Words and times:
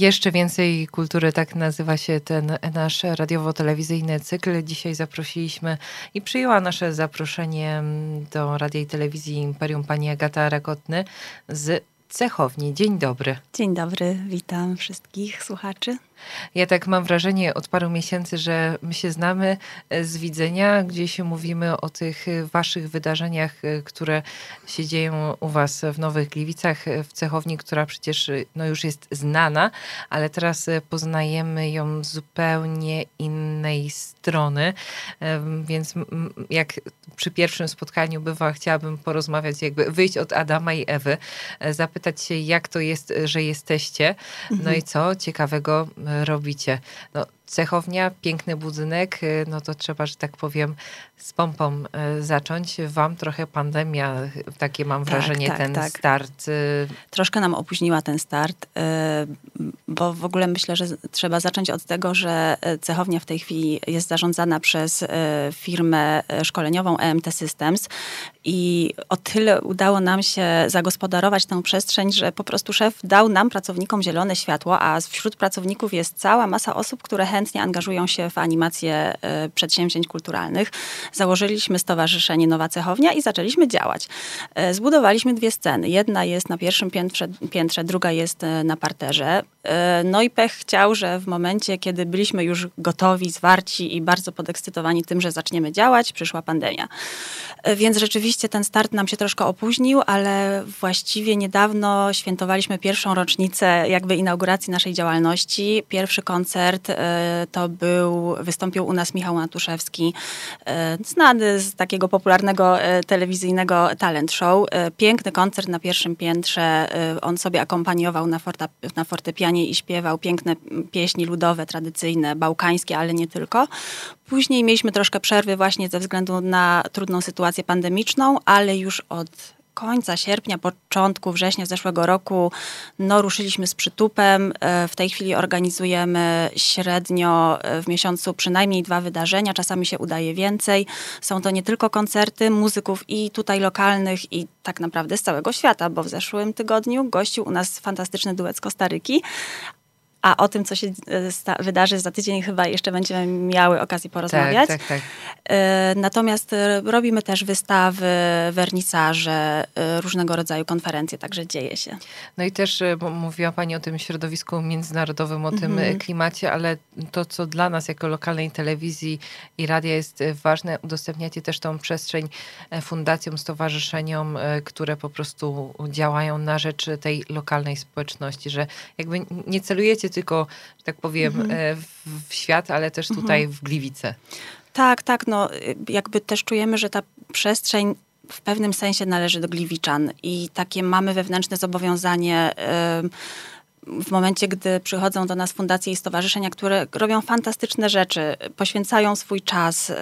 Jeszcze 0.00 0.32
więcej 0.32 0.86
kultury, 0.86 1.32
tak 1.32 1.54
nazywa 1.54 1.96
się 1.96 2.20
ten 2.20 2.58
nasz 2.74 3.02
radiowo-telewizyjny 3.02 4.20
cykl. 4.20 4.62
Dzisiaj 4.62 4.94
zaprosiliśmy 4.94 5.78
i 6.14 6.22
przyjęła 6.22 6.60
nasze 6.60 6.94
zaproszenie 6.94 7.82
do 8.32 8.58
radia 8.58 8.80
i 8.80 8.86
telewizji 8.86 9.36
Imperium 9.36 9.84
pani 9.84 10.10
Agata 10.10 10.48
Rakotny 10.48 11.04
z 11.48 11.84
Cechowni. 12.08 12.74
Dzień 12.74 12.98
dobry. 12.98 13.36
Dzień 13.54 13.74
dobry, 13.74 14.16
witam 14.26 14.76
wszystkich 14.76 15.44
słuchaczy. 15.44 15.98
Ja 16.54 16.66
tak 16.66 16.86
mam 16.86 17.04
wrażenie 17.04 17.54
od 17.54 17.68
paru 17.68 17.90
miesięcy, 17.90 18.38
że 18.38 18.78
my 18.82 18.94
się 18.94 19.12
znamy 19.12 19.56
e, 19.90 20.04
z 20.04 20.16
widzenia, 20.16 20.82
gdzieś 20.82 21.18
mówimy 21.18 21.80
o 21.80 21.88
tych 21.90 22.26
waszych 22.52 22.90
wydarzeniach, 22.90 23.64
e, 23.64 23.82
które 23.82 24.22
się 24.66 24.86
dzieją 24.86 25.36
u 25.40 25.48
was 25.48 25.84
w 25.94 25.98
Nowych 25.98 26.28
Gliwicach, 26.28 26.88
e, 26.88 27.04
w 27.04 27.12
Cechowni, 27.12 27.58
która 27.58 27.86
przecież 27.86 28.30
no, 28.56 28.66
już 28.66 28.84
jest 28.84 29.08
znana, 29.10 29.70
ale 30.10 30.30
teraz 30.30 30.66
poznajemy 30.88 31.70
ją 31.70 32.04
z 32.04 32.10
zupełnie 32.10 33.04
innej 33.18 33.90
strony. 33.90 34.74
Więc 35.64 35.94
jak 36.50 36.80
przy 37.16 37.30
pierwszym 37.30 37.68
spotkaniu 37.68 38.20
bywa, 38.20 38.52
chciałabym 38.52 38.98
porozmawiać, 38.98 39.62
jakby 39.62 39.90
wyjść 39.90 40.16
od 40.16 40.32
Adama 40.32 40.72
i 40.72 40.84
Ewy, 40.86 41.16
zapytać 41.70 42.22
się, 42.22 42.34
jak 42.34 42.68
to 42.68 42.80
jest, 42.80 43.12
że 43.24 43.42
jesteście. 43.42 44.14
No 44.50 44.56
mhm. 44.56 44.76
i 44.76 44.82
co 44.82 45.16
ciekawego 45.16 45.88
robicie. 46.24 46.80
No, 47.14 47.26
cechownia, 47.50 48.10
piękny 48.20 48.56
budynek, 48.56 49.22
y, 49.22 49.44
no 49.48 49.60
to 49.60 49.74
trzeba, 49.74 50.06
że 50.06 50.14
tak 50.14 50.36
powiem, 50.36 50.74
z 51.16 51.32
pompą 51.32 51.84
y, 52.18 52.22
zacząć. 52.22 52.76
Wam 52.86 53.16
trochę 53.16 53.46
pandemia, 53.46 54.16
takie 54.58 54.84
mam 54.84 55.04
tak, 55.04 55.10
wrażenie, 55.10 55.48
tak, 55.48 55.58
ten 55.58 55.74
tak. 55.74 55.98
start. 55.98 56.48
Y, 56.48 56.88
Troszkę 57.10 57.40
nam 57.40 57.54
opóźniła 57.54 58.02
ten 58.02 58.18
start, 58.18 58.66
bo 59.88 60.12
w 60.12 60.24
ogóle 60.24 60.46
myślę, 60.46 60.76
że 60.76 60.86
trzeba 61.10 61.40
zacząć 61.40 61.70
od 61.70 61.84
tego, 61.84 62.14
że 62.14 62.56
cechownia 62.80 63.20
w 63.20 63.24
tej 63.24 63.38
chwili 63.38 63.80
jest 63.86 64.08
zarządzana 64.08 64.60
przez 64.60 65.04
firmę 65.52 66.22
szkoleniową 66.42 66.96
EMT 66.96 67.34
Systems 67.34 67.88
i 68.44 68.94
o 69.08 69.16
tyle 69.16 69.60
udało 69.60 70.00
nam 70.00 70.22
się 70.22 70.46
zagospodarować 70.66 71.46
tę 71.46 71.62
przestrzeń, 71.62 72.12
że 72.12 72.32
po 72.32 72.44
prostu 72.44 72.72
szef 72.72 72.98
dał 73.04 73.28
nam, 73.28 73.50
pracownikom, 73.50 74.02
zielone 74.02 74.36
światło, 74.36 74.80
a 74.82 75.00
wśród 75.00 75.36
pracowników 75.36 75.94
jest 75.94 76.18
cała 76.18 76.46
masa 76.46 76.74
osób, 76.74 77.02
które 77.02 77.26
chętnie 77.26 77.39
angażują 77.62 78.06
się 78.06 78.30
w 78.30 78.38
animację 78.38 79.14
e, 79.22 79.48
przedsięwzięć 79.48 80.08
kulturalnych. 80.08 80.70
Założyliśmy 81.12 81.78
Stowarzyszenie 81.78 82.46
Nowa 82.46 82.68
Cechownia 82.68 83.12
i 83.12 83.22
zaczęliśmy 83.22 83.68
działać. 83.68 84.08
E, 84.54 84.74
zbudowaliśmy 84.74 85.34
dwie 85.34 85.50
sceny. 85.50 85.88
Jedna 85.88 86.24
jest 86.24 86.48
na 86.48 86.58
pierwszym 86.58 86.90
piętrze, 86.90 87.28
piętrze 87.50 87.84
druga 87.84 88.12
jest 88.12 88.44
e, 88.44 88.64
na 88.64 88.76
parterze. 88.76 89.42
No 90.04 90.22
i 90.22 90.30
pech 90.30 90.52
chciał, 90.52 90.94
że 90.94 91.18
w 91.18 91.26
momencie, 91.26 91.78
kiedy 91.78 92.06
byliśmy 92.06 92.44
już 92.44 92.68
gotowi, 92.78 93.30
zwarci 93.30 93.96
i 93.96 94.00
bardzo 94.00 94.32
podekscytowani 94.32 95.04
tym, 95.04 95.20
że 95.20 95.32
zaczniemy 95.32 95.72
działać, 95.72 96.12
przyszła 96.12 96.42
pandemia. 96.42 96.88
Więc 97.76 97.96
rzeczywiście 97.96 98.48
ten 98.48 98.64
start 98.64 98.92
nam 98.92 99.08
się 99.08 99.16
troszkę 99.16 99.46
opóźnił, 99.46 100.00
ale 100.06 100.64
właściwie 100.80 101.36
niedawno 101.36 102.12
świętowaliśmy 102.12 102.78
pierwszą 102.78 103.14
rocznicę 103.14 103.84
jakby 103.88 104.16
inauguracji 104.16 104.70
naszej 104.70 104.92
działalności. 104.92 105.82
Pierwszy 105.88 106.22
koncert 106.22 106.88
to 107.52 107.68
był, 107.68 108.36
wystąpił 108.40 108.86
u 108.86 108.92
nas 108.92 109.14
Michał 109.14 109.34
Natuszewski, 109.34 110.14
e, 110.66 110.98
znany 111.04 111.60
z 111.60 111.74
takiego 111.74 112.08
popularnego 112.08 112.80
e, 112.80 113.04
telewizyjnego 113.04 113.88
talent 113.98 114.32
show. 114.32 114.66
E, 114.70 114.90
piękny 114.90 115.32
koncert 115.32 115.68
na 115.68 115.78
pierwszym 115.78 116.16
piętrze. 116.16 116.88
On 117.22 117.38
sobie 117.38 117.60
akompaniował 117.60 118.26
na, 118.26 118.38
forta, 118.38 118.68
na 118.96 119.04
fortepianie 119.04 119.66
i 119.66 119.74
śpiewał 119.74 120.18
piękne 120.18 120.56
pieśni 120.90 121.24
ludowe, 121.24 121.66
tradycyjne, 121.66 122.36
bałkańskie, 122.36 122.98
ale 122.98 123.14
nie 123.14 123.26
tylko. 123.26 123.68
Później 124.30 124.64
mieliśmy 124.64 124.92
troszkę 124.92 125.20
przerwy 125.20 125.56
właśnie 125.56 125.88
ze 125.88 125.98
względu 125.98 126.40
na 126.40 126.82
trudną 126.92 127.20
sytuację 127.20 127.64
pandemiczną, 127.64 128.38
ale 128.44 128.76
już 128.76 129.02
od 129.08 129.30
końca 129.74 130.16
sierpnia, 130.16 130.58
początku 130.58 131.32
września 131.32 131.66
zeszłego 131.66 132.06
roku 132.06 132.52
no, 132.98 133.22
ruszyliśmy 133.22 133.66
z 133.66 133.74
przytupem. 133.74 134.52
E, 134.60 134.88
w 134.88 134.96
tej 134.96 135.10
chwili 135.10 135.34
organizujemy 135.34 136.50
średnio 136.56 137.58
e, 137.62 137.82
w 137.82 137.88
miesiącu 137.88 138.34
przynajmniej 138.34 138.82
dwa 138.82 139.00
wydarzenia, 139.00 139.54
czasami 139.54 139.86
się 139.86 139.98
udaje 139.98 140.34
więcej. 140.34 140.86
Są 141.20 141.42
to 141.42 141.50
nie 141.50 141.62
tylko 141.62 141.90
koncerty 141.90 142.50
muzyków 142.50 143.04
i 143.08 143.30
tutaj 143.30 143.60
lokalnych 143.60 144.32
i 144.32 144.46
tak 144.62 144.80
naprawdę 144.80 145.16
z 145.16 145.22
całego 145.22 145.52
świata, 145.52 145.90
bo 145.90 146.02
w 146.02 146.08
zeszłym 146.08 146.52
tygodniu 146.54 147.04
gościł 147.04 147.48
u 147.48 147.50
nas 147.50 147.78
fantastyczny 147.78 148.34
duet 148.34 148.56
z 148.56 148.60
Kostaryki, 148.60 149.22
a 150.22 150.36
o 150.36 150.48
tym, 150.48 150.64
co 150.64 150.74
się 150.74 150.86
e, 150.86 151.62
wydarzy 151.62 151.98
za 151.98 152.10
tydzień, 152.10 152.42
chyba 152.42 152.66
jeszcze 152.66 152.92
będziemy 152.92 153.26
miały 153.26 153.80
okazję 153.80 154.10
porozmawiać. 154.10 154.68
Tak, 154.68 154.78
tak, 154.78 154.88
tak. 154.88 155.00
E, 155.50 155.94
natomiast 155.96 156.52
e, 156.52 156.80
robimy 156.84 157.22
też 157.22 157.44
wystawy, 157.44 158.06
wernisaże, 158.52 159.64
różnego 160.02 160.36
rodzaju 160.36 160.64
konferencje, 160.64 161.18
także 161.18 161.46
dzieje 161.46 161.76
się. 161.76 161.96
No 162.36 162.44
i 162.44 162.52
też 162.52 162.82
mówiła 163.10 163.52
Pani 163.52 163.76
o 163.76 163.80
tym 163.80 163.98
środowisku 163.98 164.62
międzynarodowym, 164.62 165.44
o 165.44 165.50
tym 165.50 165.72
mhm. 165.72 165.98
klimacie, 165.98 166.52
ale 166.52 166.76
to, 167.12 167.24
co 167.24 167.46
dla 167.46 167.70
nas 167.70 167.88
jako 167.88 168.08
lokalnej 168.08 168.50
telewizji 168.50 169.20
i 169.58 169.66
radia 169.66 169.94
jest 169.94 170.24
ważne, 170.42 170.78
udostępniacie 170.82 171.42
też 171.42 171.60
tą 171.60 171.78
przestrzeń 171.78 172.28
fundacjom, 172.82 173.38
stowarzyszeniom, 173.38 174.38
które 174.64 174.96
po 174.96 175.10
prostu 175.10 175.74
działają 175.88 176.38
na 176.38 176.58
rzecz 176.58 176.86
tej 177.00 177.24
lokalnej 177.28 177.76
społeczności, 177.76 178.50
że 178.50 178.66
jakby 178.98 179.20
nie 179.46 179.60
celujecie 179.60 180.10
tylko, 180.10 180.46
że 180.78 180.84
tak 180.84 180.96
powiem, 180.96 181.40
mhm. 181.40 181.50
E, 181.50 181.74
w, 181.74 182.28
w, 182.28 182.34
świat, 182.34 182.70
ale 182.70 182.90
też 182.90 183.08
tutaj 183.08 183.42
mhm. 183.42 183.58
w 183.58 183.62
Gliwice. 183.62 184.14
Tak, 184.72 185.02
tak. 185.02 185.26
No, 185.26 185.48
jakby 185.88 186.20
też 186.20 186.44
czujemy, 186.44 186.78
że 186.78 186.90
ta 186.90 187.02
przestrzeń 187.32 187.94
w 188.32 188.40
pewnym 188.40 188.72
sensie 188.72 189.06
należy 189.06 189.40
do 189.40 189.48
Gliwiczan 189.48 190.12
i 190.22 190.48
takie 190.54 190.82
mamy 190.82 191.14
wewnętrzne 191.14 191.56
zobowiązanie. 191.56 192.52
w 193.86 194.10
momencie, 194.10 194.48
gdy 194.48 194.80
przychodzą 194.80 195.26
do 195.26 195.34
nas 195.34 195.52
fundacje 195.52 195.92
i 195.92 195.96
stowarzyszenia, 195.96 196.50
które 196.50 196.86
robią 196.94 197.20
fantastyczne 197.20 197.88
rzeczy, 197.88 198.36
poświęcają 198.56 199.16
swój 199.16 199.40
czas 199.42 199.92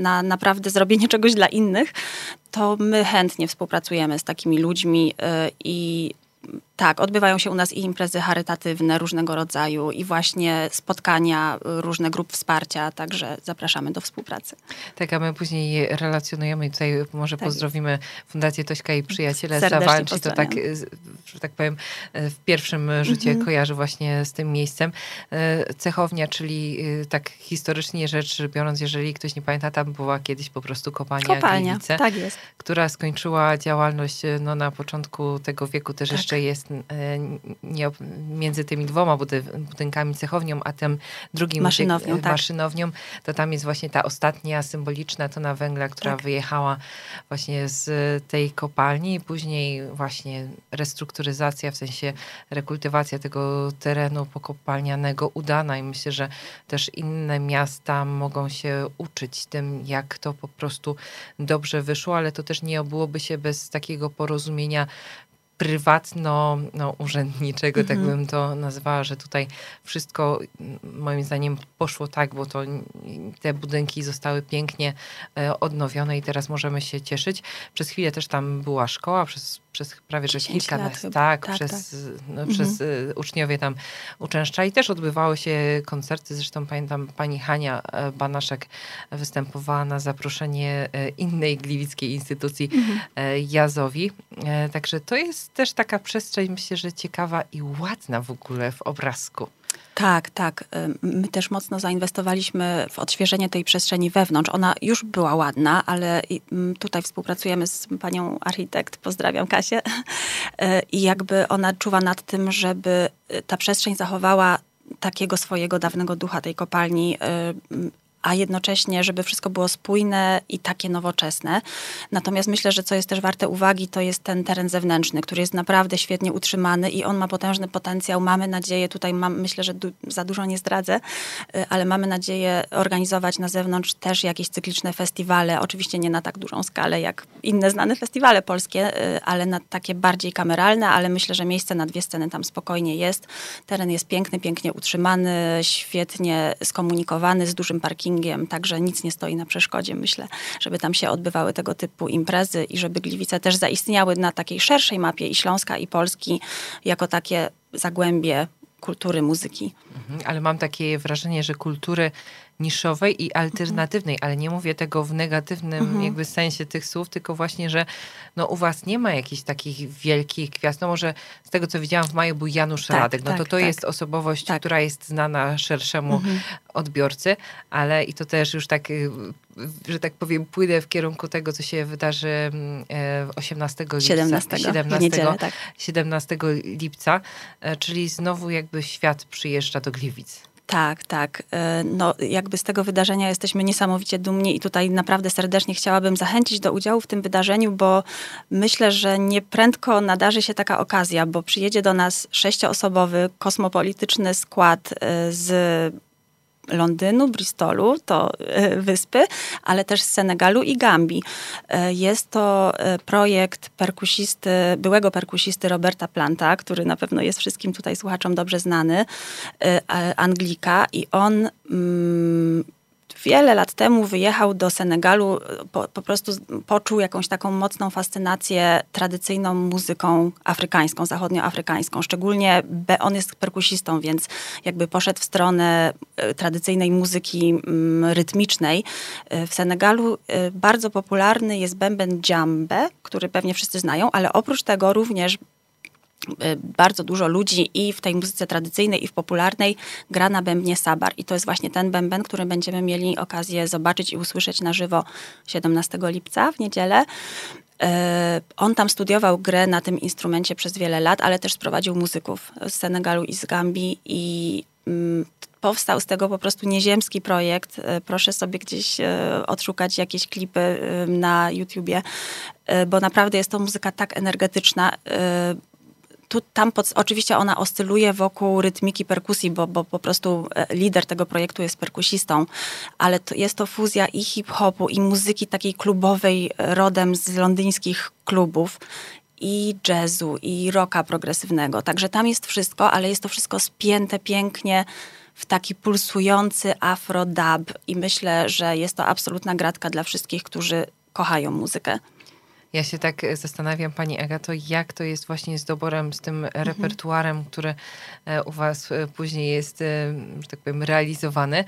na 0.00 0.22
naprawdę 0.22 0.70
zrobienie 0.70 1.08
czegoś 1.08 1.34
dla 1.34 1.46
innych, 1.46 1.92
to 2.50 2.76
my 2.80 3.04
chętnie 3.04 3.48
współpracujemy 3.48 4.18
z 4.18 4.24
takimi 4.24 4.58
ludźmi 4.58 5.14
i 5.64 6.14
tak, 6.76 7.00
odbywają 7.00 7.38
się 7.38 7.50
u 7.50 7.54
nas 7.54 7.72
i 7.72 7.80
imprezy 7.80 8.20
charytatywne 8.20 8.98
różnego 8.98 9.34
rodzaju 9.34 9.90
i 9.90 10.04
właśnie 10.04 10.68
spotkania, 10.72 11.58
różne 11.62 12.10
grup 12.10 12.32
wsparcia, 12.32 12.92
także 12.92 13.36
zapraszamy 13.44 13.92
do 13.92 14.00
współpracy. 14.00 14.56
Tak, 14.94 15.12
a 15.12 15.18
my 15.18 15.34
później 15.34 15.86
relacjonujemy 15.90 16.66
i 16.66 16.70
tutaj 16.70 17.04
może 17.12 17.36
tak. 17.36 17.48
pozdrowimy 17.48 17.98
Fundację 18.28 18.64
Tośka 18.64 18.94
i 18.94 19.02
Przyjaciele 19.02 19.60
Zawalczy. 19.60 20.20
To 20.20 20.30
tak, 20.30 20.50
że 21.26 21.40
tak 21.40 21.52
powiem, 21.52 21.76
w 22.14 22.34
pierwszym 22.44 22.90
rzucie 23.04 23.30
mhm. 23.30 23.44
kojarzy 23.44 23.74
właśnie 23.74 24.24
z 24.24 24.32
tym 24.32 24.52
miejscem. 24.52 24.92
Cechownia, 25.78 26.28
czyli 26.28 26.86
y, 27.02 27.06
tak 27.06 27.30
historycznie 27.30 28.08
rzecz 28.08 28.42
biorąc, 28.46 28.80
jeżeli 28.80 29.14
ktoś 29.14 29.36
nie 29.36 29.42
pamięta, 29.42 29.70
tam 29.70 29.92
była 29.92 30.18
kiedyś 30.18 30.50
po 30.50 30.60
prostu 30.60 30.92
kopalnia, 30.92 31.26
kopalnia 31.26 31.72
Gliwice, 31.72 31.96
tak 31.96 32.16
jest. 32.16 32.38
która 32.56 32.88
skończyła 32.88 33.58
działalność 33.58 34.22
no, 34.40 34.54
na 34.54 34.70
początku 34.70 35.38
tego 35.38 35.66
wieku, 35.66 35.94
też 35.94 36.08
tak. 36.08 36.18
jeszcze 36.18 36.40
jest 36.40 36.65
E, 36.70 37.18
nie, 37.62 37.90
między 38.28 38.64
tymi 38.64 38.86
dwoma 38.86 39.16
budynkami, 39.58 40.14
cechownią, 40.14 40.60
a 40.64 40.72
tym 40.72 40.98
drugim 41.34 41.62
maszynownią, 41.62 42.20
tak. 42.20 42.32
maszynownią, 42.32 42.90
to 43.24 43.34
tam 43.34 43.52
jest 43.52 43.64
właśnie 43.64 43.90
ta 43.90 44.02
ostatnia 44.02 44.62
symboliczna 44.62 45.28
tona 45.28 45.54
węgla, 45.54 45.88
która 45.88 46.12
tak. 46.12 46.22
wyjechała 46.22 46.76
właśnie 47.28 47.68
z 47.68 47.88
tej 48.28 48.50
kopalni 48.50 49.14
i 49.14 49.20
później 49.20 49.86
właśnie 49.86 50.48
restrukturyzacja, 50.72 51.70
w 51.70 51.76
sensie 51.76 52.12
rekultywacja 52.50 53.18
tego 53.18 53.72
terenu 53.80 54.26
pokopalnianego 54.26 55.28
udana 55.34 55.78
i 55.78 55.82
myślę, 55.82 56.12
że 56.12 56.28
też 56.68 56.90
inne 56.94 57.40
miasta 57.40 58.04
mogą 58.04 58.48
się 58.48 58.86
uczyć 58.98 59.46
tym, 59.46 59.86
jak 59.86 60.18
to 60.18 60.34
po 60.34 60.48
prostu 60.48 60.96
dobrze 61.38 61.82
wyszło, 61.82 62.16
ale 62.16 62.32
to 62.32 62.42
też 62.42 62.62
nie 62.62 62.80
obyłoby 62.80 63.20
się 63.20 63.38
bez 63.38 63.70
takiego 63.70 64.10
porozumienia 64.10 64.86
prywatno-urzędniczego, 65.58 67.80
no, 67.80 67.86
tak 67.88 67.96
mhm. 67.96 68.16
bym 68.16 68.26
to 68.26 68.54
nazwała, 68.54 69.04
że 69.04 69.16
tutaj 69.16 69.46
wszystko 69.84 70.40
moim 70.82 71.24
zdaniem 71.24 71.56
poszło 71.78 72.08
tak, 72.08 72.34
bo 72.34 72.46
to 72.46 72.62
te 73.40 73.54
budynki 73.54 74.02
zostały 74.02 74.42
pięknie 74.42 74.92
e, 75.38 75.60
odnowione 75.60 76.18
i 76.18 76.22
teraz 76.22 76.48
możemy 76.48 76.80
się 76.80 77.00
cieszyć. 77.00 77.42
Przez 77.74 77.90
chwilę 77.90 78.12
też 78.12 78.26
tam 78.26 78.62
była 78.62 78.88
szkoła, 78.88 79.26
przez 79.26 79.60
przez 79.76 79.94
prawie 80.08 80.28
że 80.28 80.38
10 80.38 80.60
kilka 80.60 80.76
lat 80.76 80.84
lat, 80.92 80.96
chyba. 81.00 81.12
tak, 81.12 81.46
Tak, 81.46 81.54
przez, 81.56 81.70
tak. 81.70 82.00
No, 82.28 82.42
Mhm. 82.42 82.48
przez 82.48 82.80
y, 82.80 83.12
uczniowie 83.16 83.58
tam 83.58 83.74
uczęszczali. 84.18 84.72
Też 84.72 84.90
odbywały 84.90 85.36
się 85.36 85.82
koncerty, 85.86 86.34
zresztą 86.34 86.66
pamiętam 86.66 87.06
pani 87.16 87.38
Hania 87.38 87.82
e, 87.92 88.12
Banaszek 88.12 88.66
występowała 89.10 89.84
na 89.84 89.98
zaproszenie 90.00 90.88
e, 90.92 91.08
innej 91.08 91.56
gliwickiej 91.56 92.10
instytucji 92.12 92.70
Mhm. 92.74 93.00
e, 93.16 93.40
Jazowi. 93.40 94.10
Także 94.72 95.00
to 95.00 95.16
jest 95.16 95.54
też 95.54 95.72
taka 95.72 95.98
przestrzeń, 95.98 96.50
myślę, 96.50 96.76
że 96.76 96.92
ciekawa 96.92 97.42
i 97.52 97.62
ładna 97.62 98.20
w 98.20 98.30
ogóle 98.30 98.72
w 98.72 98.82
obrazku. 98.82 99.48
Tak, 99.94 100.30
tak. 100.30 100.64
Ym, 100.76 100.98
My 101.02 101.28
też 101.28 101.50
mocno 101.50 101.80
zainwestowaliśmy 101.80 102.86
w 102.90 102.98
odświeżenie 102.98 103.48
tej 103.48 103.64
przestrzeni 103.64 104.10
wewnątrz. 104.10 104.50
Ona 104.54 104.74
już 104.82 105.04
była 105.04 105.34
ładna, 105.34 105.82
ale 105.86 106.22
ym, 106.52 106.74
tutaj 106.78 107.02
współpracujemy 107.02 107.66
z 107.66 107.88
panią 108.00 108.38
architekt, 108.40 108.96
pozdrawiam 108.96 109.46
Kasię, 109.46 109.82
Y, 110.62 110.82
i 110.92 111.02
jakby 111.02 111.48
ona 111.48 111.72
czuwa 111.72 112.00
nad 112.00 112.22
tym, 112.22 112.52
żeby 112.52 113.08
y, 113.34 113.42
ta 113.42 113.56
przestrzeń 113.56 113.96
zachowała 113.96 114.58
takiego 115.00 115.36
swojego 115.36 115.78
dawnego 115.78 116.16
ducha 116.16 116.40
tej 116.40 116.54
kopalni, 116.54 117.16
y, 117.16 117.74
ym, 117.74 117.90
a 118.26 118.34
jednocześnie, 118.34 119.04
żeby 119.04 119.22
wszystko 119.22 119.50
było 119.50 119.68
spójne 119.68 120.40
i 120.48 120.58
takie 120.58 120.88
nowoczesne. 120.88 121.60
Natomiast 122.12 122.48
myślę, 122.48 122.72
że 122.72 122.82
co 122.82 122.94
jest 122.94 123.08
też 123.08 123.20
warte 123.20 123.48
uwagi, 123.48 123.88
to 123.88 124.00
jest 124.00 124.22
ten 124.22 124.44
teren 124.44 124.68
zewnętrzny, 124.68 125.20
który 125.20 125.40
jest 125.40 125.54
naprawdę 125.54 125.98
świetnie 125.98 126.32
utrzymany 126.32 126.90
i 126.90 127.04
on 127.04 127.16
ma 127.16 127.28
potężny 127.28 127.68
potencjał. 127.68 128.20
Mamy 128.20 128.48
nadzieję, 128.48 128.88
tutaj 128.88 129.14
mam, 129.14 129.40
myślę, 129.40 129.64
że 129.64 129.74
du- 129.74 129.92
za 130.06 130.24
dużo 130.24 130.44
nie 130.44 130.58
zdradzę, 130.58 130.96
y, 131.56 131.64
ale 131.68 131.84
mamy 131.84 132.06
nadzieję 132.06 132.64
organizować 132.70 133.38
na 133.38 133.48
zewnątrz 133.48 133.94
też 133.94 134.24
jakieś 134.24 134.48
cykliczne 134.48 134.92
festiwale. 134.92 135.60
Oczywiście 135.60 135.98
nie 135.98 136.10
na 136.10 136.22
tak 136.22 136.38
dużą 136.38 136.62
skalę 136.62 137.00
jak 137.00 137.26
inne 137.42 137.70
znane 137.70 137.96
festiwale 137.96 138.42
polskie, 138.42 139.14
y, 139.16 139.24
ale 139.24 139.46
na 139.46 139.60
takie 139.70 139.94
bardziej 139.94 140.32
kameralne, 140.32 140.88
ale 140.88 141.08
myślę, 141.08 141.34
że 141.34 141.44
miejsce 141.44 141.74
na 141.74 141.86
dwie 141.86 142.02
sceny 142.02 142.30
tam 142.30 142.44
spokojnie 142.44 142.96
jest. 142.96 143.26
Teren 143.66 143.90
jest 143.90 144.06
piękny, 144.06 144.40
pięknie 144.40 144.72
utrzymany, 144.72 145.58
świetnie 145.62 146.54
skomunikowany 146.64 147.46
z 147.46 147.54
dużym 147.54 147.80
parkingiem, 147.80 148.15
także 148.46 148.80
nic 148.80 149.04
nie 149.04 149.10
stoi 149.10 149.36
na 149.36 149.46
przeszkodzie, 149.46 149.94
myślę, 149.94 150.28
żeby 150.60 150.78
tam 150.78 150.94
się 150.94 151.10
odbywały 151.10 151.52
tego 151.52 151.74
typu 151.74 152.08
imprezy 152.08 152.64
i 152.64 152.78
żeby 152.78 153.00
Gliwice 153.00 153.40
też 153.40 153.56
zaistniały 153.56 154.16
na 154.16 154.32
takiej 154.32 154.60
szerszej 154.60 154.98
mapie 154.98 155.26
i 155.26 155.34
Śląska 155.34 155.76
i 155.76 155.86
Polski 155.86 156.40
jako 156.84 157.06
takie 157.08 157.50
zagłębie 157.72 158.46
kultury, 158.80 159.22
muzyki. 159.22 159.74
Mhm, 159.96 160.20
Ale 160.24 160.40
mam 160.40 160.58
takie 160.58 160.98
wrażenie, 160.98 161.42
że 161.42 161.54
kultury 161.54 162.10
niszowej 162.60 163.24
i 163.24 163.32
alternatywnej, 163.32 164.18
ale 164.20 164.36
nie 164.36 164.50
mówię 164.50 164.74
tego 164.74 165.04
w 165.04 165.14
negatywnym 165.14 165.82
Mhm. 165.82 166.02
jakby 166.04 166.24
sensie 166.24 166.66
tych 166.66 166.86
słów, 166.86 167.08
tylko 167.08 167.34
właśnie, 167.34 167.70
że 167.70 167.86
no 168.36 168.46
u 168.46 168.56
was 168.56 168.86
nie 168.86 168.98
ma 168.98 169.14
jakichś 169.14 169.42
takich 169.42 169.90
wielkich 169.90 170.50
gwiazd. 170.50 170.80
No 170.80 170.88
może 170.88 171.14
z 171.44 171.50
tego, 171.50 171.66
co 171.66 171.80
widziałam 171.80 172.08
w 172.08 172.14
maju 172.14 172.34
był 172.34 172.46
Janusz 172.46 172.86
Tak, 172.86 172.96
Radek, 173.00 173.24
no 173.24 173.30
to 173.32 173.38
tak, 173.38 173.48
to 173.48 173.56
tak. 173.56 173.66
jest 173.66 173.84
osobowość, 173.84 174.44
Tak. 174.44 174.60
która 174.60 174.80
jest 174.80 175.08
znana 175.08 175.58
szerszemu 175.58 176.14
Mhm. 176.14 176.40
odbiorcy, 176.74 177.36
ale 177.70 178.04
i 178.04 178.14
to 178.14 178.24
też 178.24 178.54
już 178.54 178.66
tak, 178.66 178.90
y, 178.90 179.10
że 179.88 180.00
tak 180.00 180.12
powiem, 180.12 180.44
płynę 180.46 180.80
w 180.80 180.88
kierunku 180.88 181.28
tego, 181.28 181.52
co 181.52 181.62
się 181.62 181.84
wydarzy 181.84 182.28
mm, 182.28 182.84
e, 182.90 183.26
18 183.36 183.84
lipca. 183.84 184.00
17, 184.00 184.58
17 184.58 184.98
w 184.98 185.00
niedzielę, 185.02 185.36
tak. 185.38 185.52
17 185.78 186.36
lipca, 186.64 187.20
e, 187.60 187.76
czyli 187.76 188.08
znowu 188.08 188.50
jakby 188.50 188.82
świat 188.82 189.24
przyjeżdża 189.24 189.80
do 189.80 189.90
Gliwic. 189.90 190.42
Tak, 190.66 191.04
tak. 191.04 191.42
E, 191.50 191.84
No, 191.84 192.14
jakby 192.18 192.58
z 192.58 192.62
tego 192.62 192.84
wydarzenia 192.84 193.28
jesteśmy 193.28 193.64
niesamowicie 193.64 194.18
dumni 194.18 194.56
i 194.56 194.60
tutaj 194.60 194.90
naprawdę 194.90 195.30
serdecznie 195.30 195.74
chciałabym 195.74 196.16
zachęcić 196.16 196.60
do 196.60 196.72
udziału 196.72 197.00
w 197.00 197.06
tym 197.06 197.22
wydarzeniu, 197.22 197.72
bo 197.72 198.02
myślę, 198.50 198.92
że 198.92 199.18
nieprędko 199.18 200.00
nadarzy 200.00 200.42
się 200.42 200.54
taka 200.54 200.78
okazja, 200.78 201.26
bo 201.26 201.42
przyjedzie 201.42 201.82
do 201.82 201.94
nas 201.94 202.28
sześcioosobowy 202.30 203.30
kosmopolityczny 203.38 204.34
skład 204.34 204.94
e, 205.00 205.32
z 205.32 205.96
Londynu, 206.68 207.28
Bristolu, 207.28 207.96
to 208.06 208.30
e, 208.38 208.76
wyspy, 208.76 209.26
ale 209.62 209.84
też 209.84 210.02
z 210.02 210.10
Senegalu 210.10 210.62
i 210.62 210.76
Gambii. 210.76 211.22
E, 211.68 211.92
Jest 211.92 212.30
to 212.30 212.72
e, 212.78 212.98
projekt 212.98 213.68
perkusisty, 213.68 214.50
byłego 214.78 215.10
perkusisty 215.10 215.68
Roberta 215.68 216.08
Planta, 216.08 216.56
który 216.56 216.84
na 216.84 216.96
pewno 216.96 217.22
jest 217.22 217.38
wszystkim 217.38 217.72
tutaj 217.72 217.96
słuchaczom 217.96 218.34
dobrze 218.34 218.60
znany, 218.60 219.04
Anglika 220.16 220.86
i 220.92 221.06
on 221.12 221.48
mm, 221.70 222.64
wiele 223.24 223.54
lat 223.54 223.72
temu 223.72 224.04
wyjechał 224.04 224.54
do 224.54 224.70
Senegalu, 224.70 225.38
po, 225.72 225.88
po 225.88 226.02
prostu 226.02 226.32
poczuł 226.66 227.00
jakąś 227.00 227.28
taką 227.28 227.50
mocną 227.50 227.90
fascynację 227.90 228.82
tradycyjną 228.92 229.54
muzyką 229.54 230.30
afrykańską, 230.44 231.06
zachodnioafrykańską. 231.06 232.02
Szczególnie 232.02 232.62
on 233.00 233.14
jest 233.14 233.34
perkusistą, 233.34 234.00
więc 234.00 234.28
jakby 234.64 234.88
poszedł 234.88 235.20
w 235.20 235.24
stronę 235.24 235.92
e, 236.16 236.34
tradycyjnej 236.34 236.90
muzyki 236.90 237.50
mm, 237.66 238.12
rytmicznej. 238.12 238.84
E, 239.30 239.46
W 239.46 239.54
Senegalu 239.54 240.18
e, 240.28 240.50
bardzo 240.50 240.90
popularny 240.90 241.58
jest 241.58 241.76
bęben 241.76 242.20
djembe, 242.20 242.88
który 243.02 243.28
pewnie 243.28 243.54
wszyscy 243.54 243.80
znają, 243.80 244.10
ale 244.10 244.32
oprócz 244.32 244.62
tego 244.62 244.92
również 244.92 245.38
bardzo 246.78 247.04
dużo 247.04 247.28
ludzi 247.28 247.70
i 247.74 247.92
w 247.92 248.00
tej 248.00 248.14
muzyce 248.14 248.46
tradycyjnej, 248.46 249.04
i 249.04 249.08
w 249.08 249.12
popularnej 249.12 249.76
gra 250.10 250.28
na 250.28 250.42
bębnie 250.42 250.76
sabar. 250.76 251.12
I 251.16 251.24
to 251.24 251.34
jest 251.34 251.44
właśnie 251.46 251.70
ten 251.70 251.90
bęben, 251.90 252.22
który 252.22 252.46
będziemy 252.46 252.82
mieli 252.82 253.18
okazję 253.18 253.68
zobaczyć 253.68 254.12
i 254.12 254.16
usłyszeć 254.16 254.60
na 254.60 254.72
żywo 254.72 255.04
17 255.46 255.98
lipca 256.02 256.52
w 256.52 256.58
niedzielę. 256.58 257.04
E, 257.82 258.40
On 258.56 258.74
tam 258.74 258.90
studiował 258.90 259.38
grę 259.38 259.66
na 259.66 259.80
tym 259.80 260.00
instrumencie 260.00 260.54
przez 260.54 260.78
wiele 260.78 261.00
lat, 261.00 261.20
ale 261.20 261.38
też 261.38 261.52
sprowadził 261.52 261.94
muzyków 261.94 262.52
z 262.68 262.74
Senegalu 262.74 263.24
i 263.24 263.34
z 263.34 263.46
Gambii 263.46 264.00
i 264.04 264.64
mm, 264.86 265.26
powstał 265.60 266.00
z 266.00 266.06
tego 266.06 266.28
po 266.28 266.38
prostu 266.38 266.68
nieziemski 266.68 267.20
projekt. 267.20 267.78
E, 267.78 268.00
Proszę 268.00 268.32
sobie 268.32 268.58
gdzieś 268.58 268.96
odszukać 269.46 269.98
jakieś 269.98 270.26
klipy 270.26 270.80
na 271.08 271.50
YouTubie, 271.50 272.02
bo 272.86 273.00
naprawdę 273.00 273.38
jest 273.38 273.50
to 273.50 273.58
muzyka 273.58 273.92
tak 273.92 274.16
energetyczna. 274.16 274.92
Tu, 276.40 276.46
tam 276.52 276.72
pod, 276.72 276.92
oczywiście 276.94 277.38
ona 277.38 277.56
oscyluje 277.56 278.12
wokół 278.12 278.62
rytmiki 278.62 279.04
perkusji, 279.04 279.50
bo, 279.50 279.66
bo 279.66 279.84
po 279.84 279.98
prostu 279.98 280.48
e, 280.54 280.74
lider 280.74 281.06
tego 281.06 281.26
projektu 281.26 281.62
jest 281.62 281.76
perkusistą, 281.76 282.46
ale 282.98 283.20
to 283.20 283.34
jest 283.34 283.54
to 283.54 283.66
fuzja 283.66 284.06
i 284.06 284.24
hip-hopu, 284.24 284.88
i 284.88 285.00
muzyki 285.00 285.46
takiej 285.46 285.74
klubowej 285.74 286.50
e, 286.58 286.74
rodem 286.74 287.16
z 287.16 287.36
londyńskich 287.36 288.10
klubów 288.24 288.80
i 289.40 289.76
jazzu, 289.88 290.36
i 290.42 290.70
rocka 290.70 291.04
progresywnego. 291.04 291.82
Także 291.82 292.08
tam 292.08 292.26
jest 292.26 292.46
wszystko, 292.46 292.90
ale 292.90 293.08
jest 293.08 293.22
to 293.22 293.28
wszystko 293.28 293.60
spięte 293.60 294.18
pięknie 294.18 294.84
w 295.34 295.46
taki 295.46 295.74
pulsujący 295.74 296.74
afro-dub 296.80 297.72
i 297.86 297.96
myślę, 297.96 298.48
że 298.48 298.76
jest 298.76 298.96
to 298.96 299.06
absolutna 299.06 299.54
gratka 299.54 299.90
dla 299.90 300.02
wszystkich, 300.02 300.42
którzy 300.42 300.86
kochają 301.12 301.50
muzykę. 301.50 301.98
Ja 302.72 302.84
się 302.84 302.98
tak 302.98 303.24
e, 303.24 303.36
zastanawiam, 303.36 303.92
Pani 303.92 304.20
Agato, 304.20 304.52
jak 304.68 304.92
to 304.92 305.04
jest 305.04 305.26
właśnie 305.26 305.58
z 305.58 305.64
doborem, 305.64 306.12
z 306.12 306.20
tym 306.20 306.46
repertuarem, 306.54 307.44
który 307.44 307.74
e, 308.24 308.42
u 308.42 308.52
Was 308.52 308.92
e, 308.92 309.06
później 309.06 309.50
jest, 309.50 309.78
że 310.40 310.48
tak 310.50 310.60
powiem, 310.60 310.82
realizowany. 310.82 311.64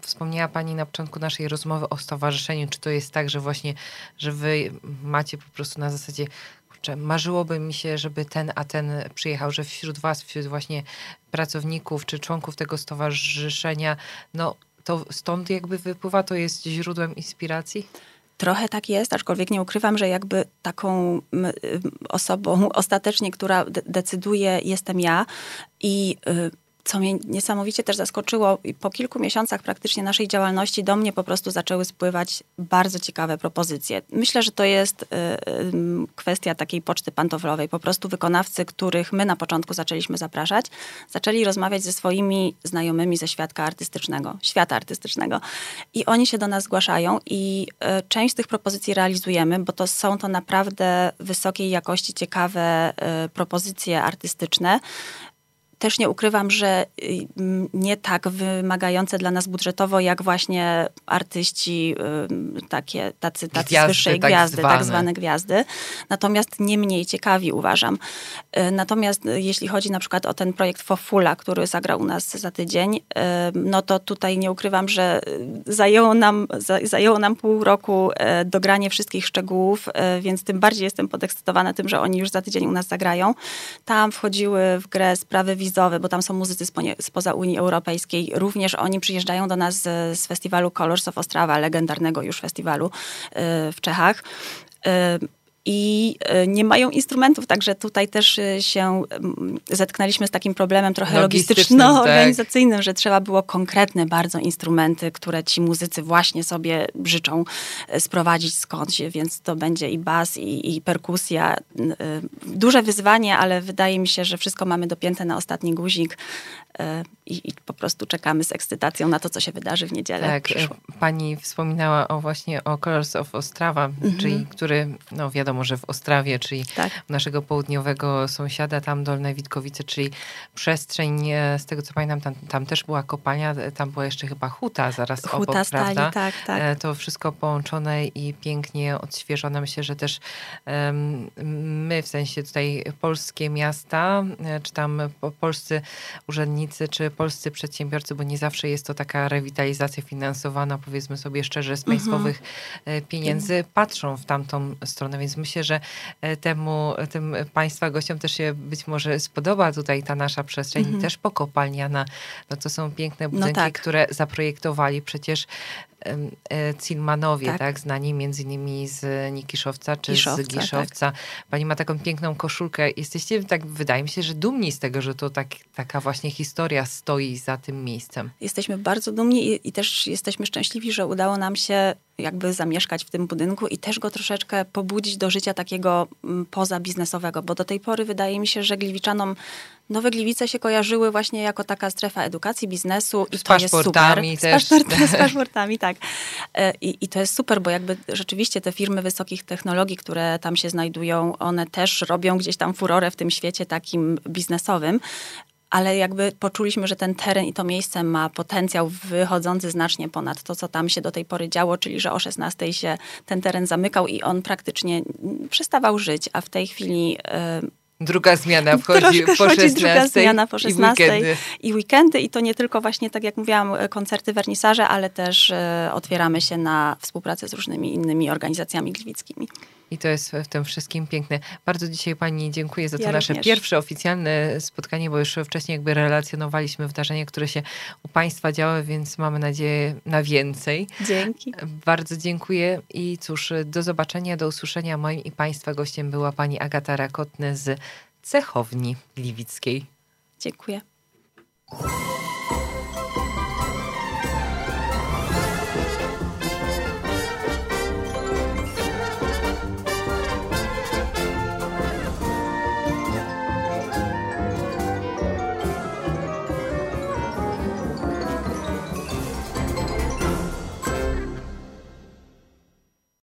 Wspomniała 0.00 0.48
Pani 0.48 0.74
na 0.74 0.86
początku 0.86 1.18
naszej 1.18 1.48
rozmowy 1.48 1.88
o 1.88 1.96
stowarzyszeniu. 1.96 2.68
Czy 2.68 2.80
to 2.80 2.90
jest 2.90 3.12
tak, 3.12 3.30
że 3.30 3.40
właśnie, 3.40 3.74
że 4.18 4.32
Wy 4.32 4.70
macie 5.02 5.38
po 5.38 5.50
prostu 5.54 5.80
na 5.80 5.90
zasadzie 5.90 6.26
kurczę, 6.68 6.96
marzyłoby 6.96 7.58
mi 7.58 7.74
się, 7.74 7.98
żeby 7.98 8.24
ten 8.24 8.52
a 8.54 8.64
ten 8.64 8.90
przyjechał, 9.14 9.50
że 9.50 9.64
wśród 9.64 9.98
Was, 9.98 10.22
wśród 10.22 10.46
właśnie 10.46 10.82
pracowników 11.30 12.06
czy 12.06 12.18
członków 12.18 12.56
tego 12.56 12.78
stowarzyszenia, 12.78 13.96
no 14.34 14.56
to 14.84 15.04
stąd 15.10 15.50
jakby 15.50 15.78
wypływa, 15.78 16.22
to 16.22 16.34
jest 16.34 16.62
źródłem 16.62 17.16
inspiracji? 17.16 17.88
Trochę 18.36 18.68
tak 18.68 18.88
jest, 18.88 19.12
aczkolwiek 19.12 19.50
nie 19.50 19.62
ukrywam, 19.62 19.98
że 19.98 20.08
jakby 20.08 20.44
taką 20.62 21.18
y, 21.18 21.80
osobą 22.08 22.68
ostatecznie, 22.68 23.30
która 23.30 23.64
de- 23.64 23.82
decyduje, 23.86 24.60
jestem 24.64 25.00
ja. 25.00 25.26
I 25.80 26.16
y, 26.28 26.50
co 26.84 26.98
mnie 26.98 27.14
niesamowicie 27.14 27.82
też 27.82 27.96
zaskoczyło, 27.96 28.58
po 28.80 28.90
kilku 28.90 29.18
miesiącach 29.18 29.62
praktycznie 29.62 30.02
naszej 30.02 30.28
działalności 30.28 30.84
do 30.84 30.96
mnie 30.96 31.12
po 31.12 31.24
prostu 31.24 31.50
zaczęły 31.50 31.84
spływać 31.84 32.44
bardzo 32.58 32.98
ciekawe 32.98 33.38
propozycje. 33.38 34.02
Myślę, 34.12 34.42
że 34.42 34.52
to 34.52 34.64
jest 34.64 35.02
y, 35.02 35.06
kwestia 36.16 36.54
takiej 36.54 36.82
poczty 36.82 37.12
pantoflowej. 37.12 37.68
Po 37.68 37.78
prostu 37.78 38.08
wykonawcy, 38.08 38.64
których 38.64 39.12
my 39.12 39.24
na 39.24 39.36
początku 39.36 39.74
zaczęliśmy 39.74 40.18
zapraszać, 40.18 40.66
zaczęli 41.10 41.44
rozmawiać 41.44 41.82
ze 41.82 41.92
swoimi 41.92 42.54
znajomymi 42.64 43.16
ze 43.16 43.28
świata 43.28 43.64
artystycznego, 43.64 44.38
świata 44.42 44.76
artystycznego. 44.76 45.40
I 45.94 46.04
oni 46.06 46.26
się 46.26 46.38
do 46.38 46.48
nas 46.48 46.64
zgłaszają 46.64 47.18
i 47.26 47.66
y, 47.98 48.08
część 48.08 48.32
z 48.32 48.36
tych 48.36 48.48
propozycji 48.48 48.94
realizujemy, 48.94 49.58
bo 49.58 49.72
to 49.72 49.86
są 49.86 50.18
to 50.18 50.28
naprawdę 50.28 51.12
wysokiej 51.20 51.70
jakości, 51.70 52.14
ciekawe 52.14 52.92
y, 53.24 53.28
propozycje 53.28 54.02
artystyczne 54.02 54.80
też 55.82 55.98
nie 55.98 56.08
ukrywam, 56.08 56.50
że 56.50 56.86
y, 57.02 57.26
nie 57.74 57.96
tak 57.96 58.28
wymagające 58.28 59.18
dla 59.18 59.30
nas 59.30 59.46
budżetowo, 59.46 60.00
jak 60.00 60.22
właśnie 60.22 60.86
artyści, 61.06 61.94
takie, 62.68 63.12
tacy, 63.20 63.48
tacy 63.48 63.68
gwiazdy, 63.68 63.86
z 63.86 63.96
wyższej 63.96 64.20
tak 64.20 64.30
gwiazdy, 64.30 64.56
zwane. 64.56 64.74
tak 64.74 64.84
zwane 64.84 65.12
gwiazdy. 65.12 65.64
Natomiast 66.08 66.60
nie 66.60 66.78
mniej 66.78 67.06
ciekawi 67.06 67.52
uważam. 67.52 67.98
Y, 68.56 68.70
natomiast 68.70 69.24
jeśli 69.24 69.68
chodzi 69.68 69.90
na 69.90 69.98
przykład 69.98 70.26
o 70.26 70.34
ten 70.34 70.52
projekt 70.52 70.82
Fofula, 70.82 71.36
który 71.36 71.66
zagrał 71.66 72.00
u 72.00 72.04
nas 72.04 72.38
za 72.38 72.50
tydzień, 72.50 73.00
no 73.54 73.82
to 73.82 73.98
tutaj 73.98 74.38
nie 74.38 74.52
ukrywam, 74.52 74.88
że 74.88 75.20
zajęło 75.66 76.14
nam, 76.14 76.46
zajęło 76.82 77.18
nam 77.18 77.36
pół 77.36 77.64
roku 77.64 78.10
dogranie 78.44 78.90
wszystkich 78.90 79.26
szczegółów, 79.26 79.88
więc 80.20 80.44
tym 80.44 80.60
bardziej 80.60 80.84
jestem 80.84 81.08
podekscytowana 81.08 81.74
tym, 81.74 81.88
że 81.88 82.00
oni 82.00 82.18
już 82.18 82.30
za 82.30 82.42
tydzień 82.42 82.66
u 82.66 82.72
nas 82.72 82.86
zagrają. 82.86 83.34
Tam 83.84 84.12
wchodziły 84.12 84.60
w 84.78 84.88
grę 84.88 85.16
sprawy 85.16 85.56
bo 86.00 86.08
tam 86.08 86.22
są 86.22 86.34
muzycy 86.34 86.64
spoza 87.00 87.34
Unii 87.34 87.58
Europejskiej. 87.58 88.32
Również 88.34 88.74
oni 88.74 89.00
przyjeżdżają 89.00 89.48
do 89.48 89.56
nas 89.56 89.74
z, 89.74 90.18
z 90.18 90.26
festiwalu 90.26 90.70
Colors 90.70 91.08
of 91.08 91.18
legendarnego 91.58 92.22
już 92.22 92.40
festiwalu 92.40 92.86
y, 92.86 92.90
w 93.72 93.80
Czechach. 93.80 94.22
I 95.64 96.16
e, 96.20 96.46
nie 96.46 96.64
mają 96.64 96.90
instrumentów, 96.90 97.46
także 97.46 97.74
tutaj 97.74 98.08
też 98.08 98.38
e, 98.38 98.62
się 98.62 99.02
zetknęliśmy 99.70 100.26
z 100.26 100.30
takim 100.30 100.54
problemem 100.54 100.94
trochę 100.94 101.20
logistyczno-organizacyjnym, 101.20 102.76
tak. 102.76 102.82
że 102.82 102.94
trzeba 102.94 103.20
było 103.20 103.42
konkretne 103.42 104.06
bardzo 104.06 104.38
instrumenty, 104.38 105.12
które 105.12 105.44
ci 105.44 105.60
muzycy 105.60 106.02
właśnie 106.02 106.44
sobie 106.44 106.86
życzą 107.04 107.44
e, 107.88 108.00
sprowadzić 108.00 108.58
skądś, 108.58 109.00
więc 109.10 109.40
to 109.40 109.56
będzie 109.56 109.90
i 109.90 109.98
bas, 109.98 110.36
i, 110.36 110.76
i 110.76 110.80
perkusja. 110.80 111.56
Duże 112.46 112.82
wyzwanie, 112.82 113.38
ale 113.38 113.60
wydaje 113.60 113.98
mi 113.98 114.08
się, 114.08 114.24
że 114.24 114.38
wszystko 114.38 114.64
mamy 114.64 114.86
dopięte 114.86 115.24
na 115.24 115.36
ostatni 115.36 115.74
guzik 115.74 116.18
i, 117.26 117.48
i 117.48 117.52
po 117.66 117.72
prostu 117.72 118.06
czekamy 118.06 118.44
z 118.44 118.52
ekscytacją 118.52 119.08
na 119.08 119.18
to, 119.18 119.30
co 119.30 119.40
się 119.40 119.52
wydarzy 119.52 119.86
w 119.86 119.92
niedzielę. 119.92 120.26
Tak, 120.26 120.48
pani 121.00 121.36
wspominała 121.36 122.08
o 122.08 122.20
właśnie 122.20 122.64
o 122.64 122.78
Colors 122.78 123.16
of 123.16 123.34
Ostrava, 123.34 123.84
mhm. 123.84 124.18
czyli 124.18 124.46
który, 124.50 124.94
no 125.12 125.30
wiadomo, 125.30 125.51
wiadomo, 125.52 125.64
że 125.64 125.76
w 125.76 125.84
Ostrawie, 125.84 126.38
czyli 126.38 126.64
tak. 126.66 126.92
naszego 127.08 127.42
południowego 127.42 128.28
sąsiada, 128.28 128.80
tam 128.80 129.04
Dolne 129.04 129.34
Witkowice, 129.34 129.84
czyli 129.84 130.10
przestrzeń, 130.54 131.30
e, 131.30 131.58
z 131.58 131.66
tego 131.66 131.82
co 131.82 131.94
pamiętam, 131.94 132.20
tam, 132.20 132.34
tam 132.48 132.66
też 132.66 132.84
była 132.84 133.02
kopalnia, 133.02 133.54
tam 133.74 133.90
była 133.90 134.04
jeszcze 134.04 134.26
chyba 134.26 134.48
huta 134.48 134.92
zaraz 134.92 135.22
huta 135.22 135.36
obok, 135.36 135.66
stali, 135.66 135.94
prawda? 135.94 136.10
Tak, 136.10 136.34
tak. 136.46 136.62
E, 136.62 136.76
to 136.76 136.94
wszystko 136.94 137.32
połączone 137.32 138.06
i 138.06 138.34
pięknie 138.34 138.98
odświeżone. 138.98 139.60
Myślę, 139.60 139.82
że 139.82 139.96
też 139.96 140.20
um, 140.66 141.30
my, 141.86 142.02
w 142.02 142.06
sensie 142.06 142.42
tutaj 142.42 142.84
polskie 143.00 143.50
miasta, 143.50 144.24
e, 144.44 144.60
czy 144.60 144.72
tam 144.72 145.02
polscy 145.40 145.82
urzędnicy, 146.28 146.88
czy 146.88 147.10
polscy 147.10 147.50
przedsiębiorcy, 147.50 148.14
bo 148.14 148.22
nie 148.22 148.38
zawsze 148.38 148.68
jest 148.68 148.86
to 148.86 148.94
taka 148.94 149.28
rewitalizacja 149.28 150.02
finansowana, 150.02 150.78
powiedzmy 150.78 151.16
sobie 151.16 151.44
szczerze, 151.44 151.76
z 151.76 151.80
mhm. 151.80 151.96
państwowych 151.96 152.42
mhm. 152.86 153.04
pieniędzy, 153.04 153.64
patrzą 153.74 154.16
w 154.16 154.24
tamtą 154.24 154.74
stronę, 154.84 155.18
więc 155.18 155.36
myślę, 155.42 155.64
że 155.64 155.80
e, 156.20 156.36
temu, 156.36 156.94
tym 157.10 157.36
Państwa 157.52 157.90
gościom 157.90 158.18
też 158.18 158.32
się 158.32 158.54
być 158.54 158.86
może 158.86 159.20
spodoba 159.20 159.72
tutaj 159.72 160.02
ta 160.02 160.14
nasza 160.14 160.44
przestrzeń, 160.44 160.84
-hmm. 160.84 161.00
też 161.00 161.16
pokopalniana. 161.16 162.04
No 162.50 162.56
to 162.56 162.68
są 162.68 162.90
piękne 162.90 163.26
no 163.26 163.30
budynki, 163.30 163.60
no 163.60 163.64
tak. 163.64 163.80
które 163.80 164.06
zaprojektowali 164.10 165.02
przecież 165.02 165.46
e, 166.50 166.74
Cilmanowie, 166.74 167.46
tak. 167.46 167.58
tak, 167.58 167.80
znani 167.80 168.14
między 168.14 168.42
innymi 168.42 168.88
z 168.88 169.32
Nikiszowca 169.32 169.96
czy 169.96 170.12
Giszowca, 170.12 170.42
z 170.42 170.46
Giszowca. 170.46 171.12
Tak. 171.12 171.20
Pani 171.50 171.64
ma 171.64 171.76
taką 171.76 171.98
piękną 171.98 172.34
koszulkę. 172.34 172.90
Jesteście, 172.96 173.44
tak 173.44 173.66
wydaje 173.66 174.02
mi 174.02 174.08
się, 174.08 174.22
że 174.22 174.34
dumni 174.34 174.72
z 174.72 174.78
tego, 174.78 175.02
że 175.02 175.14
to 175.14 175.30
tak, 175.30 175.48
taka 175.74 176.00
właśnie 176.00 176.30
historia 176.30 176.86
stoi 176.86 177.36
za 177.36 177.56
tym 177.56 177.84
miejscem. 177.84 178.30
Jesteśmy 178.40 178.78
bardzo 178.78 179.12
dumni 179.12 179.48
i, 179.48 179.68
i 179.68 179.72
też 179.72 180.06
jesteśmy 180.06 180.46
szczęśliwi, 180.46 180.92
że 180.92 181.06
udało 181.06 181.36
nam 181.36 181.56
się 181.56 181.94
jakby 182.22 182.52
zamieszkać 182.52 183.04
w 183.04 183.10
tym 183.10 183.26
budynku 183.26 183.66
i 183.66 183.78
też 183.78 183.98
go 183.98 184.10
troszeczkę 184.10 184.64
pobudzić 184.64 185.16
do 185.16 185.30
życia 185.30 185.54
takiego 185.54 186.08
mm, 186.24 186.46
pozabiznesowego, 186.46 187.42
bo 187.42 187.54
do 187.54 187.64
tej 187.64 187.80
pory 187.80 188.04
wydaje 188.04 188.40
mi 188.40 188.46
się, 188.46 188.62
że 188.62 188.76
Gliwiczanom 188.76 189.36
Nowe 189.90 190.10
Gliwice 190.10 190.48
się 190.48 190.58
kojarzyły 190.58 191.10
właśnie 191.10 191.42
jako 191.42 191.64
taka 191.64 191.90
strefa 191.90 192.22
edukacji, 192.22 192.68
biznesu 192.68 193.26
i 193.32 193.38
z 193.38 193.42
to 193.42 193.58
jest 193.58 193.74
super. 193.84 194.22
Też. 194.40 194.64
Z, 194.64 194.68
paszport, 194.68 194.94
z 195.12 195.16
paszportami, 195.16 195.78
tak. 195.78 195.96
E, 196.54 196.72
I, 196.80 196.98
I 197.00 197.08
to 197.08 197.20
jest 197.20 197.34
super, 197.34 197.62
bo 197.62 197.70
jakby 197.70 197.96
rzeczywiście 198.08 198.60
te 198.60 198.72
firmy 198.72 199.02
wysokich 199.02 199.44
technologii, 199.44 199.96
które 199.96 200.38
tam 200.38 200.56
się 200.56 200.70
znajdują, 200.70 201.38
one 201.38 201.66
też 201.66 202.00
robią 202.00 202.38
gdzieś 202.38 202.56
tam 202.56 202.74
furorę 202.74 203.10
w 203.10 203.16
tym 203.16 203.30
świecie 203.30 203.66
takim 203.66 204.18
biznesowym, 204.28 205.00
ale 205.72 205.96
jakby 205.96 206.32
poczuliśmy, 206.38 206.86
że 206.86 206.96
ten 206.96 207.14
teren 207.14 207.44
i 207.44 207.52
to 207.52 207.64
miejsce 207.64 208.04
ma 208.04 208.30
potencjał 208.30 208.88
wychodzący 208.88 209.70
znacznie 209.70 210.08
ponad 210.08 210.42
to, 210.42 210.56
co 210.56 210.68
tam 210.68 210.88
się 210.88 211.00
do 211.00 211.10
tej 211.10 211.24
pory 211.24 211.48
działo, 211.48 211.78
czyli 211.78 212.00
że 212.00 212.12
o 212.12 212.18
16 212.18 212.72
się 212.72 212.98
ten 213.26 213.40
teren 213.40 213.66
zamykał 213.66 214.06
i 214.06 214.22
on 214.22 214.42
praktycznie 214.42 215.02
przestawał 215.50 215.98
żyć, 215.98 216.28
a 216.32 216.40
w 216.40 216.48
tej 216.48 216.66
chwili 216.66 217.18
y, 217.64 217.70
Druga 218.00 218.36
zmiana 218.36 218.76
wchodzi 218.82 219.22
po 219.22 219.34
16. 219.36 219.70
druga 219.70 220.08
zmiana 220.08 220.46
po 220.46 220.58
16 220.58 221.04
i 221.04 221.08
weekendy. 221.08 221.36
i 221.62 221.74
weekendy. 221.74 222.20
I 222.20 222.30
to 222.30 222.40
nie 222.40 222.54
tylko 222.54 222.80
właśnie, 222.80 223.10
tak 223.10 223.24
jak 223.24 223.36
mówiłam, 223.36 223.72
koncerty, 223.90 224.32
wernisaże, 224.32 224.88
ale 224.88 225.10
też 225.10 225.50
e, 225.50 225.90
otwieramy 225.94 226.40
się 226.40 226.58
na 226.58 226.96
współpracę 227.00 227.48
z 227.48 227.54
różnymi 227.54 227.94
innymi 227.94 228.30
organizacjami 228.30 228.92
gliwickimi. 228.92 229.48
I 229.92 229.98
to 229.98 230.08
jest 230.08 230.30
w 230.30 230.48
tym 230.48 230.64
wszystkim 230.64 231.06
piękne. 231.06 231.40
Bardzo 231.66 231.88
dzisiaj 231.88 232.16
Pani 232.16 232.50
dziękuję 232.50 232.88
za 232.88 232.98
to 232.98 233.04
ja 233.04 233.12
nasze 233.12 233.32
również. 233.32 233.44
pierwsze 233.44 233.78
oficjalne 233.78 234.60
spotkanie, 234.60 235.10
bo 235.10 235.18
już 235.18 235.38
wcześniej 235.44 235.76
jakby 235.76 235.94
relacjonowaliśmy 235.94 236.88
wydarzenia, 236.88 237.26
które 237.26 237.48
się 237.48 237.62
u 238.02 238.08
Państwa 238.08 238.52
działy, 238.52 238.82
więc 238.82 239.18
mamy 239.18 239.38
nadzieję 239.38 239.94
na 240.06 240.22
więcej. 240.22 240.86
Dzięki. 241.06 241.52
Bardzo 241.86 242.16
dziękuję 242.16 242.82
i 242.94 243.18
cóż, 243.18 243.52
do 243.64 243.82
zobaczenia, 243.82 244.36
do 244.36 244.48
usłyszenia. 244.48 244.96
Moim 244.96 245.24
i 245.24 245.30
Państwa 245.30 245.74
gościem 245.74 246.10
była 246.10 246.32
Pani 246.32 246.60
Agata 246.60 246.96
Rakotny 246.96 247.56
z 247.56 247.80
Cechowni 248.22 248.96
Gliwickiej. 249.16 249.86
Dziękuję. 250.40 250.80